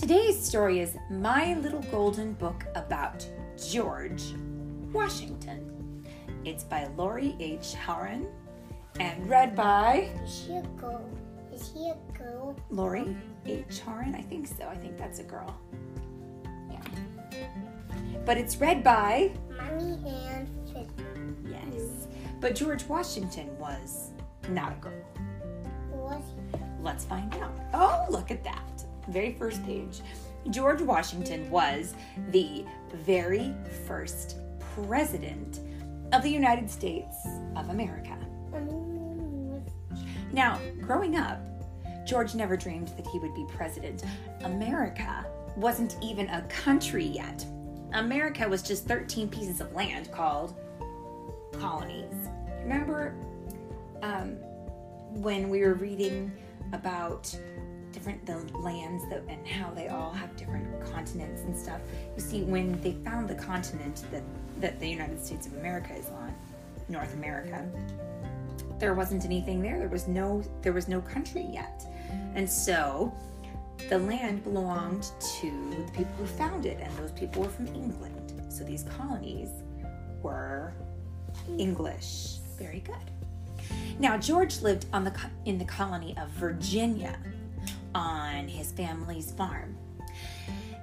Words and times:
Today's 0.00 0.42
story 0.42 0.80
is 0.80 0.96
My 1.10 1.52
Little 1.56 1.82
Golden 1.90 2.32
Book 2.32 2.64
About 2.74 3.22
George 3.70 4.32
Washington. 4.94 6.02
It's 6.42 6.64
by 6.64 6.86
Lori 6.96 7.36
H. 7.38 7.74
Houran 7.74 8.26
and 8.98 9.28
read 9.28 9.54
by 9.54 10.08
Is 10.24 10.46
he 10.46 10.56
a 10.56 10.62
girl? 10.80 11.06
Is 11.52 11.70
he 11.74 11.90
a 11.90 12.18
girl? 12.18 12.56
Lori 12.70 13.14
H. 13.44 13.82
Houran. 13.84 14.14
I 14.16 14.22
think 14.22 14.46
so. 14.46 14.66
I 14.66 14.74
think 14.74 14.96
that's 14.96 15.18
a 15.18 15.22
girl. 15.22 15.54
Yeah. 16.70 16.80
But 18.24 18.38
it's 18.38 18.56
read 18.56 18.82
by, 18.82 19.32
Mommy 19.50 19.98
and 20.30 20.48
Finn. 20.72 21.36
yes. 21.46 22.08
But 22.40 22.54
George 22.54 22.84
Washington 22.84 23.50
was 23.58 24.12
not 24.48 24.72
a 24.72 24.76
girl. 24.76 25.04
Was 25.92 26.24
Let's 26.82 27.04
find 27.04 27.34
out. 27.34 27.52
Oh, 27.74 28.06
look 28.08 28.30
at 28.30 28.42
that. 28.44 28.79
Very 29.10 29.34
first 29.34 29.64
page. 29.64 30.00
George 30.50 30.80
Washington 30.80 31.50
was 31.50 31.94
the 32.30 32.64
very 32.94 33.52
first 33.86 34.36
president 34.74 35.60
of 36.12 36.22
the 36.22 36.30
United 36.30 36.70
States 36.70 37.16
of 37.56 37.68
America. 37.68 38.16
Now, 40.32 40.60
growing 40.80 41.16
up, 41.16 41.40
George 42.06 42.34
never 42.34 42.56
dreamed 42.56 42.88
that 42.96 43.06
he 43.08 43.18
would 43.18 43.34
be 43.34 43.44
president. 43.48 44.04
America 44.44 45.26
wasn't 45.56 45.96
even 46.02 46.28
a 46.28 46.42
country 46.42 47.04
yet. 47.04 47.44
America 47.92 48.48
was 48.48 48.62
just 48.62 48.86
13 48.86 49.28
pieces 49.28 49.60
of 49.60 49.72
land 49.74 50.10
called 50.12 50.54
colonies. 51.58 52.14
Remember 52.62 53.14
um, 54.02 54.36
when 55.14 55.48
we 55.48 55.62
were 55.62 55.74
reading 55.74 56.30
about 56.72 57.36
different 57.92 58.24
the 58.26 58.38
lands 58.58 59.08
that 59.10 59.22
and 59.28 59.46
how 59.46 59.70
they 59.70 59.88
all 59.88 60.12
have 60.12 60.36
different 60.36 60.66
continents 60.92 61.42
and 61.42 61.56
stuff? 61.56 61.80
You 62.16 62.22
see, 62.22 62.42
when 62.42 62.80
they 62.82 62.92
found 63.04 63.28
the 63.28 63.34
continent 63.34 64.04
that 64.10 64.22
that 64.60 64.78
the 64.78 64.88
United 64.88 65.24
States 65.24 65.46
of 65.46 65.54
America 65.54 65.94
is 65.94 66.08
on, 66.08 66.34
North 66.88 67.14
America, 67.14 67.66
there 68.78 68.94
wasn't 68.94 69.24
anything 69.24 69.62
there. 69.62 69.78
There 69.78 69.88
was 69.88 70.08
no 70.08 70.42
there 70.62 70.72
was 70.72 70.88
no 70.88 71.00
country 71.00 71.46
yet. 71.50 71.84
And 72.34 72.48
so 72.48 73.12
the 73.88 73.98
land 73.98 74.42
belonged 74.44 75.10
to 75.40 75.50
the 75.86 75.92
people 75.92 76.12
who 76.18 76.26
found 76.26 76.66
it, 76.66 76.78
and 76.80 76.96
those 76.98 77.12
people 77.12 77.42
were 77.42 77.48
from 77.48 77.68
England. 77.68 78.32
So 78.48 78.64
these 78.64 78.84
colonies 78.96 79.48
were 80.22 80.72
English. 81.58 82.38
Very 82.58 82.80
good. 82.80 82.96
Now 83.98 84.16
George 84.16 84.60
lived 84.62 84.86
on 84.92 85.04
the 85.04 85.12
in 85.44 85.58
the 85.58 85.64
colony 85.64 86.16
of 86.18 86.28
Virginia 86.30 87.18
on 87.94 88.48
his 88.48 88.72
family's 88.72 89.32
farm. 89.32 89.76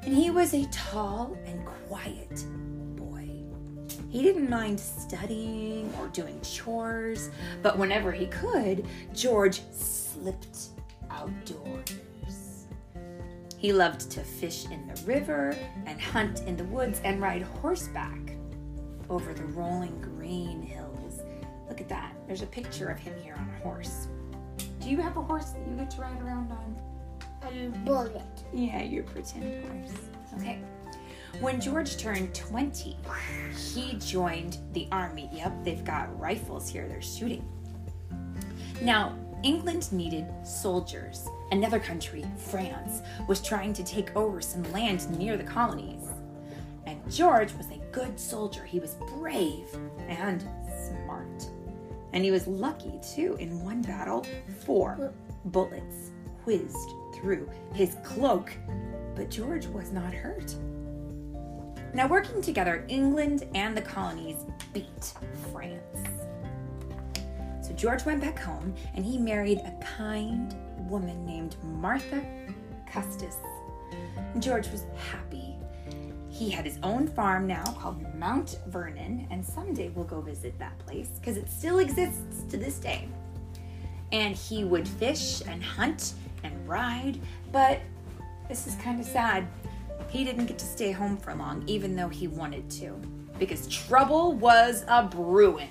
And 0.04 0.16
he 0.16 0.30
was 0.30 0.54
a 0.54 0.66
tall 0.68 1.38
and 1.46 1.66
quiet 1.66 2.46
boy. 2.96 3.30
He 4.10 4.24
didn't 4.24 4.50
mind 4.50 4.80
studying 4.80 5.94
or 6.00 6.08
doing 6.08 6.40
chores, 6.42 7.30
but 7.62 7.78
whenever 7.78 8.12
he 8.12 8.28
could, 8.28 8.86
George 9.14 9.62
slipped 9.72 10.70
outdoors. 11.10 11.98
He 13.58 13.74
loved 13.74 14.12
to 14.12 14.22
fish 14.22 14.66
in 14.66 14.88
the 14.88 15.02
river 15.06 15.58
and 15.88 16.00
hunt 16.00 16.42
in 16.42 16.56
the 16.56 16.64
woods 16.66 17.02
and 17.04 17.22
ride 17.22 17.42
horseback 17.42 18.38
over 19.10 19.34
the 19.34 19.46
rolling 19.46 20.00
green 20.00 20.62
hills. 20.62 21.22
Look 21.68 21.82
at 21.82 21.90
that. 21.90 22.16
There's 22.28 22.44
a 22.44 22.48
picture 22.48 22.90
of 22.90 23.00
him 23.00 23.14
here 23.22 23.36
on 23.36 23.50
a 23.50 23.64
horse. 23.64 24.08
Do 24.80 24.90
you 24.90 25.02
have 25.02 25.18
a 25.18 25.22
horse 25.22 25.50
that 25.52 25.68
you 25.68 25.76
get 25.76 25.90
to 25.92 26.02
ride 26.02 26.22
around 26.22 26.52
on? 26.52 26.76
Bullet. 27.86 28.22
Yeah, 28.54 28.84
your 28.84 29.04
pretend 29.04 29.66
horse. 29.66 29.98
Okay. 30.36 30.60
When 31.40 31.62
George 31.62 31.98
turned 31.98 32.34
20, 32.34 32.98
he 33.56 33.94
joined 34.00 34.58
the 34.74 34.88
army. 34.92 35.30
Yep, 35.32 35.64
they've 35.64 35.86
got 35.86 36.20
rifles 36.20 36.68
here, 36.70 36.88
they're 36.88 37.02
shooting. 37.02 37.48
Now, 38.82 39.16
England 39.44 39.92
needed 39.92 40.26
soldiers. 40.44 41.28
Another 41.52 41.80
country, 41.80 42.26
France, 42.38 43.02
was 43.28 43.42
trying 43.42 43.74
to 43.74 43.84
take 43.84 44.16
over 44.16 44.42
some 44.42 44.64
land 44.72 45.10
near 45.18 45.38
the 45.38 45.44
colonies. 45.44 46.10
And 46.86 47.00
George 47.12 47.54
was 47.54 47.68
a 47.70 47.78
good 47.92 48.20
soldier. 48.20 48.64
He 48.64 48.80
was 48.80 48.96
brave 49.16 49.68
and 50.08 50.42
smart. 50.88 51.48
And 52.14 52.24
he 52.24 52.32
was 52.32 52.48
lucky, 52.48 52.94
too. 53.14 53.36
In 53.40 53.64
one 53.64 53.82
battle, 53.82 54.26
four 54.66 55.14
bullets 55.46 56.12
whizzed 56.46 56.90
through 57.20 57.50
his 57.74 57.98
cloak, 58.04 58.52
but 59.16 59.30
George 59.30 59.66
was 59.68 59.92
not 59.92 60.14
hurt. 60.14 60.56
Now, 61.94 62.08
working 62.08 62.42
together, 62.42 62.86
England 62.88 63.48
and 63.56 63.76
the 63.76 63.82
colonies 63.82 64.38
beat 64.74 65.14
France. 65.52 66.08
So 67.62 67.74
George 67.74 68.06
went 68.06 68.22
back 68.22 68.40
home 68.40 68.74
and 68.96 69.04
he 69.04 69.18
married 69.18 69.60
a 69.60 69.74
kind 69.98 70.56
woman 70.90 71.26
named 71.26 71.56
Martha 71.64 72.24
Custis. 72.92 73.36
George 74.40 74.70
was 74.70 74.86
happy. 75.12 75.56
He 76.30 76.50
had 76.50 76.66
his 76.66 76.78
own 76.84 77.08
farm 77.08 77.48
now 77.48 77.64
called 77.80 78.04
Mount 78.16 78.60
Vernon, 78.68 79.28
and 79.32 79.44
someday 79.44 79.90
we'll 79.90 80.06
go 80.06 80.22
visit 80.22 80.58
that 80.60 80.78
place 80.80 81.10
because 81.20 81.36
it 81.36 81.50
still 81.50 81.80
exists 81.80 82.44
to 82.50 82.58
this 82.58 82.78
day. 82.78 83.10
And 84.12 84.36
he 84.36 84.64
would 84.64 84.88
fish 84.88 85.42
and 85.48 85.64
hunt 85.64 86.14
and 86.48 86.68
ride, 86.68 87.20
but 87.52 87.80
this 88.50 88.68
is 88.68 88.76
kind 88.76 89.00
of 89.00 89.06
sad. 89.06 89.48
He 90.10 90.24
didn't 90.24 90.46
get 90.46 90.58
to 90.60 90.66
stay 90.66 90.92
home 90.92 91.18
for 91.18 91.34
long, 91.36 91.64
even 91.68 91.96
though 91.96 92.10
he 92.10 92.28
wanted 92.28 92.70
to, 92.72 93.00
because 93.40 93.68
trouble 93.68 94.34
was 94.34 94.86
a 94.88 95.04
brewing. 95.04 95.70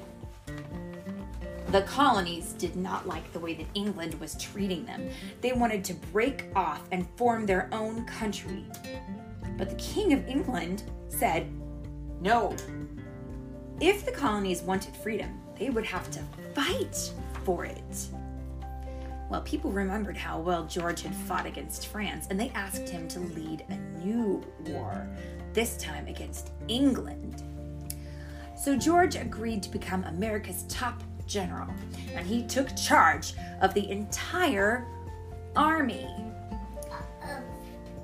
The 1.72 1.82
colonies 1.82 2.52
did 2.52 2.76
not 2.76 3.08
like 3.08 3.32
the 3.32 3.40
way 3.40 3.54
that 3.54 3.66
England 3.74 4.14
was 4.20 4.36
treating 4.36 4.86
them. 4.86 5.08
They 5.40 5.52
wanted 5.52 5.84
to 5.84 5.94
break 5.94 6.44
off 6.54 6.82
and 6.92 7.08
form 7.16 7.44
their 7.44 7.68
own 7.72 8.04
country. 8.04 8.64
But 9.58 9.70
the 9.70 9.76
King 9.76 10.12
of 10.12 10.26
England 10.28 10.84
said, 11.08 11.48
no. 12.20 12.54
If 13.80 14.04
the 14.04 14.12
colonies 14.12 14.62
wanted 14.62 14.94
freedom, 14.96 15.40
they 15.58 15.70
would 15.70 15.84
have 15.84 16.10
to 16.12 16.22
fight 16.54 17.12
for 17.44 17.64
it. 17.64 18.08
Well, 19.28 19.40
people 19.42 19.72
remembered 19.72 20.16
how 20.16 20.38
well 20.38 20.64
George 20.64 21.02
had 21.02 21.14
fought 21.14 21.46
against 21.46 21.88
France, 21.88 22.28
and 22.30 22.38
they 22.38 22.50
asked 22.50 22.88
him 22.88 23.08
to 23.08 23.20
lead 23.20 23.64
a 23.68 23.76
new 24.04 24.42
war, 24.66 25.08
this 25.52 25.76
time 25.78 26.06
against 26.06 26.52
England. 26.68 27.42
So 28.56 28.76
George 28.76 29.16
agreed 29.16 29.62
to 29.64 29.70
become 29.70 30.04
America's 30.04 30.64
top 30.68 31.02
general, 31.26 31.68
and 32.14 32.26
he 32.26 32.44
took 32.44 32.74
charge 32.76 33.34
of 33.60 33.74
the 33.74 33.90
entire 33.90 34.86
army. 35.56 36.08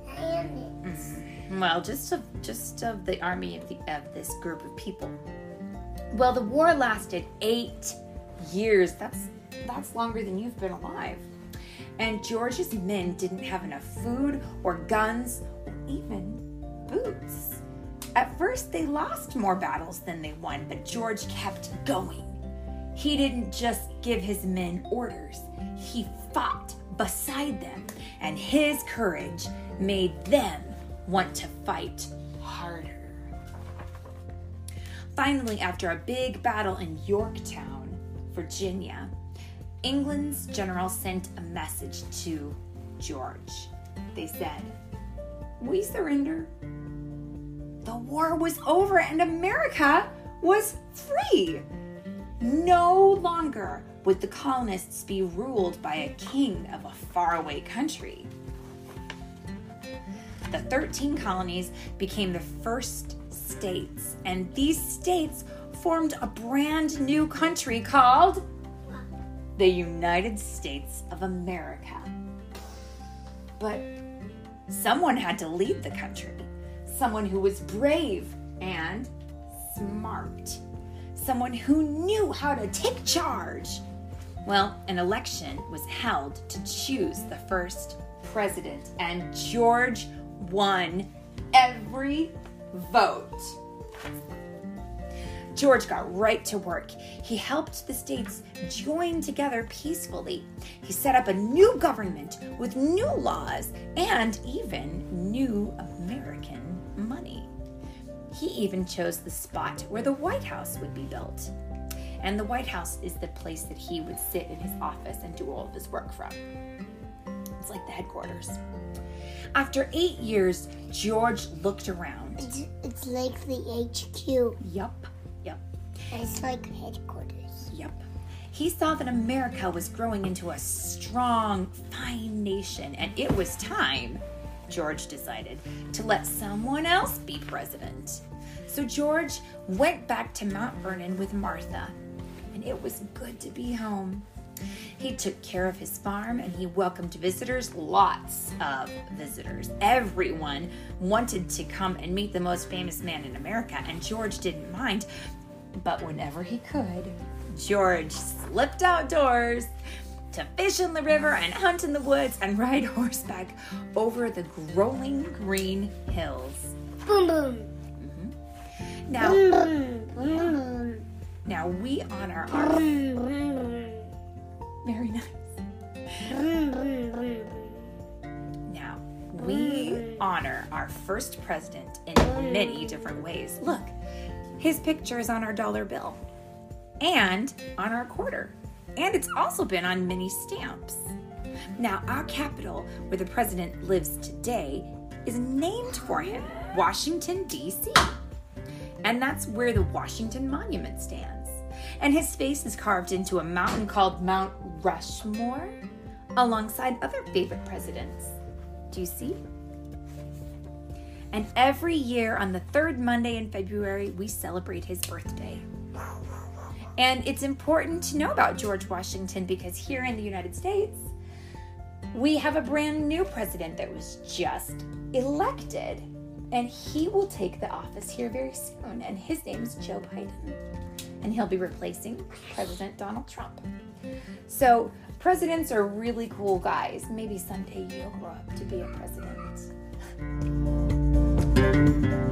Planets. 0.06 1.14
Well, 1.52 1.80
just 1.82 2.12
of 2.12 2.22
just 2.42 2.82
of 2.82 3.04
the 3.04 3.22
army 3.22 3.56
of, 3.56 3.68
the, 3.68 3.76
of 3.86 4.12
this 4.14 4.34
group 4.40 4.64
of 4.64 4.76
people. 4.76 5.10
Well, 6.14 6.32
the 6.32 6.42
war 6.42 6.74
lasted 6.74 7.24
eight 7.40 7.94
years. 8.52 8.94
That's 8.94 9.28
that's 9.66 9.94
longer 9.94 10.22
than 10.22 10.38
you've 10.38 10.58
been 10.58 10.72
alive. 10.72 11.18
And 11.98 12.24
George's 12.24 12.72
men 12.72 13.14
didn't 13.14 13.42
have 13.44 13.64
enough 13.64 13.84
food 14.02 14.42
or 14.62 14.78
guns 14.78 15.42
or 15.66 15.74
even 15.88 16.38
boots. 16.88 17.62
At 18.14 18.36
first, 18.38 18.72
they 18.72 18.86
lost 18.86 19.36
more 19.36 19.56
battles 19.56 20.00
than 20.00 20.20
they 20.20 20.34
won, 20.34 20.66
but 20.68 20.84
George 20.84 21.26
kept 21.28 21.70
going. 21.84 22.28
He 22.94 23.16
didn't 23.16 23.52
just 23.52 23.90
give 24.02 24.20
his 24.20 24.44
men 24.44 24.86
orders, 24.90 25.40
he 25.76 26.06
fought 26.32 26.75
beside 26.99 27.60
them, 27.60 27.87
and 28.20 28.38
his 28.38 28.82
courage 28.87 29.46
made 29.78 30.25
them 30.26 30.62
want 31.06 31.34
to 31.37 31.46
fight 31.64 32.06
harder. 32.40 33.00
Finally, 35.16 35.60
after 35.60 35.90
a 35.90 35.96
big 35.96 36.43
battle 36.43 36.76
in 36.76 36.99
Yorktown, 37.06 37.99
Virginia, 38.32 39.10
England's 39.82 40.46
general 40.46 40.88
sent 40.88 41.29
a 41.38 41.40
message 41.40 42.02
to 42.25 42.55
George. 43.00 43.69
They 44.14 44.29
said, 44.29 44.62
We 45.61 45.82
surrender. 45.82 46.46
The 47.84 47.96
war 47.96 48.37
was 48.37 48.61
over 48.64 49.00
and 49.00 49.20
America 49.20 50.08
was 50.40 50.76
free. 50.94 51.62
No 52.40 53.19
longer 53.23 53.82
would 54.05 54.20
the 54.20 54.29
colonists 54.29 55.02
be 55.02 55.23
ruled 55.23 55.81
by 55.82 55.94
a 55.94 56.14
king 56.14 56.69
of 56.73 56.85
a 56.85 56.94
faraway 57.12 57.61
country. 57.61 58.26
The 60.52 60.58
13 60.58 61.17
colonies 61.17 61.73
became 61.99 62.32
the 62.32 62.40
first 62.40 63.17
states, 63.32 64.17
and 64.25 64.52
these 64.55 64.81
states 64.81 65.44
formed 65.82 66.14
a 66.20 66.26
brand 66.26 67.00
new 67.00 67.26
country 67.26 67.81
called 67.81 68.44
the 69.62 69.69
United 69.69 70.41
States 70.41 71.05
of 71.12 71.23
America. 71.23 71.94
But 73.61 73.79
someone 74.67 75.17
had 75.17 75.38
to 75.38 75.47
lead 75.47 75.85
the 75.85 75.91
country. 75.93 76.35
Someone 76.85 77.26
who 77.26 77.38
was 77.38 77.61
brave 77.61 78.26
and 78.61 79.09
smart. 79.76 80.59
Someone 81.14 81.55
who 81.55 81.85
knew 81.85 82.32
how 82.32 82.56
to 82.56 82.67
take 82.73 83.05
charge. 83.05 83.79
Well, 84.49 84.82
an 84.88 84.99
election 84.99 85.62
was 85.70 85.87
held 85.87 86.43
to 86.49 86.59
choose 86.64 87.20
the 87.31 87.38
first 87.49 87.99
president, 88.32 88.91
and 88.99 89.32
George 89.32 90.09
won 90.50 91.09
every 91.55 92.32
vote. 92.91 93.41
George 95.62 95.87
got 95.87 96.12
right 96.12 96.44
to 96.47 96.59
work. 96.59 96.91
He 97.23 97.37
helped 97.37 97.87
the 97.87 97.94
states 97.94 98.43
join 98.69 99.20
together 99.20 99.69
peacefully. 99.70 100.44
He 100.82 100.93
set 100.93 101.14
up 101.14 101.29
a 101.29 101.32
new 101.32 101.76
government 101.79 102.38
with 102.59 102.75
new 102.75 103.09
laws 103.14 103.73
and 103.97 104.41
even 104.44 105.31
new 105.31 105.73
American 106.00 106.81
money. 106.97 107.49
He 108.35 108.47
even 108.49 108.85
chose 108.85 109.19
the 109.19 109.31
spot 109.31 109.82
where 109.88 110.03
the 110.03 110.14
White 110.14 110.43
House 110.43 110.79
would 110.81 110.94
be 110.94 111.05
built. 111.05 111.53
And 112.25 112.37
the 112.37 112.44
White 112.44 112.67
House 112.67 112.99
is 113.00 113.12
the 113.12 113.29
place 113.29 113.62
that 113.62 113.79
he 113.79 114.00
would 114.00 114.19
sit 114.19 114.49
in 114.49 114.56
his 114.56 114.73
office 114.82 115.19
and 115.23 115.37
do 115.37 115.53
all 115.53 115.69
of 115.69 115.75
his 115.75 115.87
work 115.91 116.12
from. 116.12 116.32
It's 117.61 117.70
like 117.70 117.87
the 117.87 117.93
headquarters. 117.93 118.50
After 119.55 119.88
eight 119.93 120.19
years, 120.19 120.67
George 120.91 121.47
looked 121.62 121.88
around. 121.88 122.41
It's, 122.41 122.64
it's 122.82 123.06
like 123.06 123.38
the 123.47 123.88
HQ. 123.88 124.56
Yup, 124.64 125.06
yup, 125.44 125.58
It's 126.12 126.42
like 126.42 126.66
headquarters. 126.76 127.70
Yep. 127.72 127.92
He 128.50 128.68
saw 128.68 128.94
that 128.94 129.08
America 129.08 129.70
was 129.70 129.88
growing 129.88 130.26
into 130.26 130.50
a 130.50 130.58
strong, 130.58 131.66
fine 131.90 132.42
nation, 132.42 132.94
and 132.96 133.10
it 133.18 133.34
was 133.34 133.56
time, 133.56 134.18
George 134.68 135.06
decided, 135.06 135.58
to 135.94 136.02
let 136.02 136.26
someone 136.26 136.84
else 136.84 137.18
be 137.18 137.38
president. 137.46 138.20
So 138.66 138.84
George 138.84 139.40
went 139.68 140.06
back 140.06 140.34
to 140.34 140.44
Mount 140.46 140.76
Vernon 140.78 141.16
with 141.18 141.32
Martha, 141.32 141.88
and 142.54 142.64
it 142.64 142.80
was 142.82 143.02
good 143.14 143.40
to 143.40 143.50
be 143.50 143.72
home. 143.72 144.22
He 144.99 145.14
took 145.14 145.41
care 145.43 145.67
of 145.67 145.76
his 145.76 145.99
farm 145.99 146.41
and 146.41 146.55
he 146.55 146.67
welcomed 146.67 147.14
visitors, 147.14 147.75
lots 147.75 148.53
of 148.61 148.91
visitors. 149.12 149.70
Everyone 149.81 150.70
wanted 151.00 151.49
to 151.50 151.64
come 151.64 151.97
and 151.97 152.14
meet 152.14 152.32
the 152.32 152.41
most 152.41 152.69
famous 152.69 153.03
man 153.03 153.25
in 153.25 153.37
America, 153.37 153.82
and 153.87 154.03
George 154.03 154.38
didn't 154.38 154.70
mind. 154.73 155.06
But 155.85 156.03
whenever 156.03 156.43
he 156.43 156.59
could, 156.59 157.11
George 157.59 158.12
slipped 158.12 158.82
outdoors 158.82 159.67
to 160.32 160.47
fish 160.56 160.81
in 160.81 160.94
the 160.94 161.03
river 161.03 161.35
and 161.35 161.53
hunt 161.53 161.85
in 161.85 161.93
the 161.93 162.00
woods 162.00 162.38
and 162.41 162.59
ride 162.59 162.85
horseback 162.97 163.56
over 163.97 164.31
the 164.31 164.44
rolling 164.75 165.25
green 165.35 165.91
hills. 166.11 166.75
Boom 167.06 167.26
boom. 167.26 167.56
Mm-hmm. 167.56 169.12
Now, 169.12 169.31
Boom 169.31 169.50
boom. 169.50 170.14
Boom 170.14 170.73
now 171.44 171.67
we 171.67 172.03
honor 172.03 172.47
our 172.53 172.69
boom. 172.79 173.71
Very 174.87 175.11
nice. 175.11 175.23
Now, 178.73 179.00
we 179.34 180.17
honor 180.20 180.67
our 180.73 180.88
first 180.88 181.40
president 181.43 182.00
in 182.06 182.14
many 182.52 182.87
different 182.87 183.23
ways. 183.23 183.61
Look, 183.62 183.82
his 184.58 184.81
picture 184.81 185.19
is 185.19 185.29
on 185.31 185.44
our 185.44 185.52
dollar 185.52 185.84
bill 185.84 186.17
and 187.00 187.52
on 187.79 187.93
our 187.93 188.05
quarter, 188.06 188.55
and 188.96 189.14
it's 189.14 189.29
also 189.37 189.64
been 189.64 189.84
on 189.84 190.06
many 190.06 190.29
stamps. 190.29 190.96
Now, 191.78 192.02
our 192.08 192.25
capital, 192.25 192.87
where 193.08 193.17
the 193.17 193.25
president 193.26 193.85
lives 193.85 194.17
today, 194.19 194.85
is 195.26 195.38
named 195.38 195.96
for 195.96 196.23
him 196.23 196.43
Washington, 196.76 197.44
D.C. 197.44 197.93
And 199.05 199.20
that's 199.20 199.46
where 199.46 199.73
the 199.73 199.82
Washington 199.82 200.49
Monument 200.49 201.00
stands. 201.00 201.41
And 202.00 202.12
his 202.12 202.34
face 202.34 202.66
is 202.66 202.76
carved 202.76 203.12
into 203.12 203.38
a 203.38 203.44
mountain 203.44 203.86
called 203.86 204.22
Mount 204.22 204.52
Rushmore 204.82 205.69
alongside 206.36 206.96
other 207.02 207.22
favorite 207.32 207.64
presidents. 207.64 208.26
Do 208.90 209.00
you 209.00 209.06
see? 209.06 209.36
And 211.32 211.46
every 211.56 211.96
year 211.96 212.36
on 212.36 212.52
the 212.52 212.60
third 212.60 212.98
Monday 212.98 213.36
in 213.36 213.50
February, 213.50 214.10
we 214.10 214.28
celebrate 214.28 214.84
his 214.84 215.00
birthday. 215.00 215.58
And 216.98 217.26
it's 217.26 217.42
important 217.42 218.02
to 218.04 218.18
know 218.18 218.30
about 218.32 218.58
George 218.58 218.88
Washington 218.88 219.46
because 219.46 219.76
here 219.76 220.04
in 220.04 220.16
the 220.16 220.22
United 220.22 220.54
States, 220.54 220.98
we 222.14 222.36
have 222.36 222.56
a 222.56 222.60
brand 222.60 223.08
new 223.08 223.25
president 223.25 223.78
that 223.78 223.92
was 223.92 224.18
just 224.28 224.84
elected. 225.14 226.02
And 226.52 226.68
he 226.68 227.08
will 227.08 227.26
take 227.28 227.60
the 227.60 227.70
office 227.70 228.10
here 228.10 228.28
very 228.28 228.52
soon. 228.52 229.00
And 229.00 229.18
his 229.18 229.44
name 229.46 229.62
is 229.62 229.76
Joe 229.76 230.02
Biden. 230.14 230.52
And 231.22 231.32
he'll 231.32 231.46
be 231.46 231.56
replacing 231.56 232.24
President 232.54 232.98
Donald 232.98 233.28
Trump. 233.28 233.60
So, 234.48 234.90
presidents 235.19 235.70
are 235.70 235.86
really 235.86 236.28
cool 236.28 236.58
guys. 236.58 237.06
Maybe 237.10 237.38
someday 237.38 237.86
you'll 237.90 238.10
grow 238.10 238.30
up 238.30 238.54
to 238.56 238.64
be 238.64 238.80
a 238.80 238.86
president. 238.86 239.72